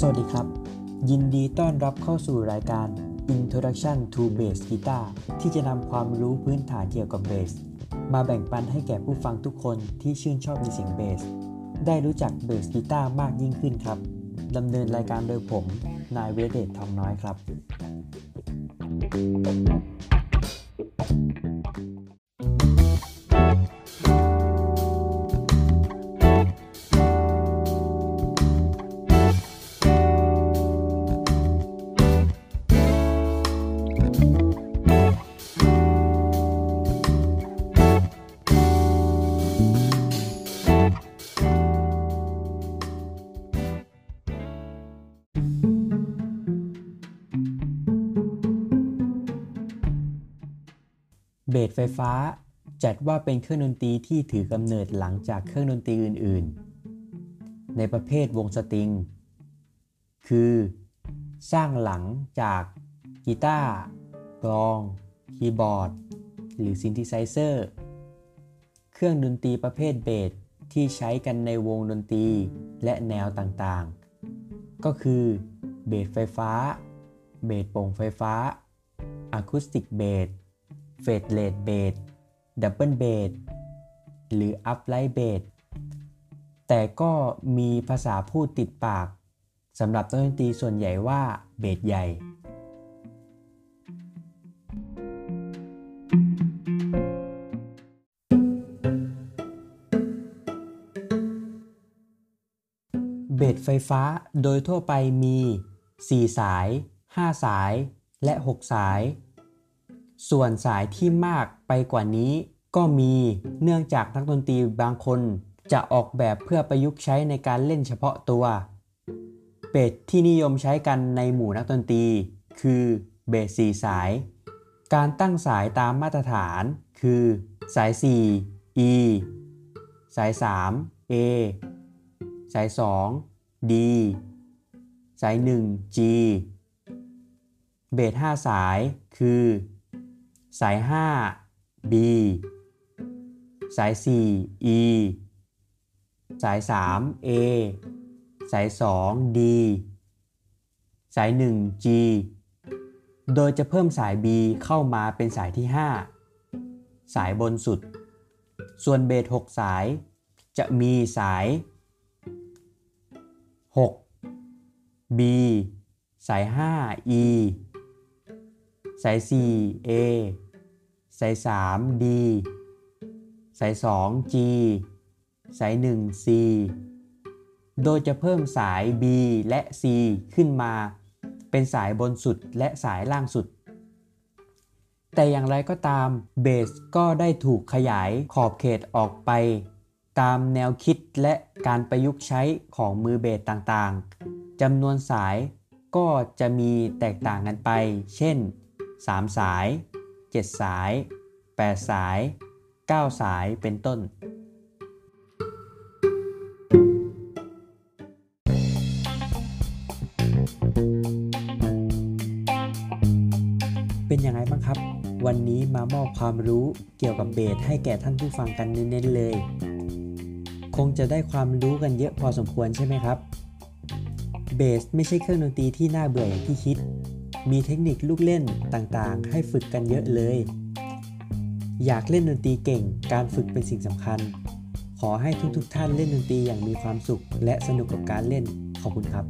[0.00, 0.46] สวัสดีครับ
[1.10, 2.88] ยินดีต้อนรับเข้าสู่รายการ
[3.34, 5.04] Introduction to Bass Guitar
[5.40, 7.52] ที่จะนำความรู้พื้นฐานเกี่ยวกับเบส
[8.12, 11.20] มาแบ่งปันให้แก่ผู้ฟังทุกคนที่ชื่นชอบในเสียงเบส
[11.86, 13.98] ได้รู้จักเบสกีตาร์มากยิ่งขึ้นครับ
[14.56, 15.64] ดำเนินรายการโดยผม
[16.16, 17.36] นายเวเดตทองน้อยครับ
[51.50, 52.12] เบสไฟฟ้า
[52.84, 56.44] จัดว่าเป็นเครื่องดนตรีที่ถือกำเนิดหลังจากเครื่องดนตรีอื่น
[57.10, 58.88] ๆ ในประเภทวงสตริง
[60.28, 60.52] คือ
[61.52, 62.02] สร้างหลัง
[62.40, 62.62] จาก
[63.26, 63.72] กีตาร์
[64.44, 64.78] กลอง
[65.36, 65.90] คีย์บอร์ด
[66.58, 67.66] หรือซินธิไซเซอร์
[68.94, 70.30] เครื่องดนตรีประเภทเบส
[70.72, 72.26] ที่ใช้กันในวงดนตรี
[72.84, 75.24] และแนวต่างๆ ก็คือ
[75.88, 76.50] เบสไฟฟ้า
[77.46, 78.34] เบสโปร่งไฟฟ้า
[79.32, 80.28] acoustic bass
[81.04, 81.94] fretless bass
[82.62, 83.30] double bass
[84.34, 85.42] หรือ upright bass
[86.68, 87.12] แต่ก็
[87.58, 89.06] มีภาษาพูดติดปาก
[89.80, 91.20] สำหรับนักดนตรีส่วนใหญ่ว่า
[91.60, 92.04] เบสใหญ่
[103.36, 104.02] เบสไฟฟ้า
[104.42, 105.38] โดยทั่วไปมี
[105.88, 106.68] 4 สาย
[107.06, 107.72] 5 สาย
[108.24, 109.00] และ 6 สาย
[110.30, 112.32] ส่วนสายที่มากไปกว่านี้
[112.76, 113.14] ก็มี
[113.62, 115.20] เนื่องจากนักดนตรีบางคน
[115.72, 118.44] จะออกแบบเพื่อประยุกต์ใช้ในการเล่นเฉพาะตัว
[119.70, 122.06] เบสที่นิยมใช้กันในหมู่นักดนตรี
[122.60, 122.82] คือ
[123.28, 124.10] เบส4สาย
[124.94, 126.62] การตั้งสายตามมาตรฐาน
[127.00, 127.22] คือ
[127.74, 128.94] สาย 4 E
[130.16, 130.32] สาย
[130.72, 131.14] 3 A
[132.54, 132.68] สาย
[133.18, 133.72] 2 D
[135.20, 135.98] สาย 1 G
[137.94, 138.78] เบส5สาย
[139.18, 139.42] คือ
[140.60, 140.76] สาย
[141.34, 141.94] 5 B
[143.76, 143.92] สาย
[144.30, 144.80] 4 E
[146.42, 147.30] สาย 3 A
[148.52, 148.66] สาย
[149.00, 149.38] 2 D
[151.16, 151.86] สาย 1 G
[153.34, 154.26] โดยจะเพิ่มสาย B
[154.64, 155.66] เข้ามาเป็นสายที่
[156.44, 157.78] 5 สายบนสุด
[158.84, 159.84] ส่วนเบส6สาย
[160.58, 161.46] จะมีสาย
[163.76, 165.20] 6 B
[166.28, 166.44] สาย
[166.78, 167.24] 5 E
[169.02, 169.18] สาย
[169.52, 169.92] 4 A
[171.20, 171.34] สาย
[171.68, 172.04] 3 D
[173.58, 174.34] สาย 2 G
[175.58, 176.26] สาย 1 C
[177.82, 179.04] โดยจะเพิ่มสาย B
[179.48, 179.82] และ C
[180.34, 180.72] ขึ้นมา
[181.50, 183.46] เป็นสายบนสุดและสายล่างสุด
[185.14, 186.08] แต่อย่างไรก็ตาม
[186.42, 189.30] เบสก็ได้ถูกขยายขอบเขตออกไป
[190.20, 191.34] ตามแนวคิดและ
[191.66, 192.42] การประยุกต์ใช้
[192.76, 195.36] ของมือเบสต่างๆจำนวนสาย
[195.96, 196.06] ก็
[196.40, 197.70] จะมีแตกต่างกันไป
[198.16, 198.36] เช่น
[198.86, 199.66] 3 สาย
[200.34, 200.92] 7 สาย
[201.36, 202.18] 8 สาย
[202.68, 203.98] 9 สายเป็นต้น
[214.06, 214.78] เป็นยังไงบ้างครับ
[215.26, 216.64] วันนี้มามอบความรู้
[216.98, 219.34] เกี่ยวกับเบสให้แก่ท่านผู้ฟังกันเน้นๆเลย
[220.76, 223.18] คงจะได้ความรู้กันเยอะพอสมควรใช่ไหมครับ
[224.56, 226.76] เบสไม่ใช่เครื่องดนตรีที่น่าเบื่ออย่างที่คิด
[227.50, 228.44] มีเทคนิคลูกเล่น
[228.74, 230.38] ต่างๆ ให้ฝึกกันเยอะเลย
[231.86, 232.82] อยากเล่นดนตรีเก่ง
[233.12, 234.18] การฝึกเป็นสิ่งสำคัญ
[235.00, 238.44] ขอให้ทุกๆทท่านเล่นดนตรีอย่างมีความสุข และสนุกกับการเล่น
[238.82, 239.24] ขอบคุณครับ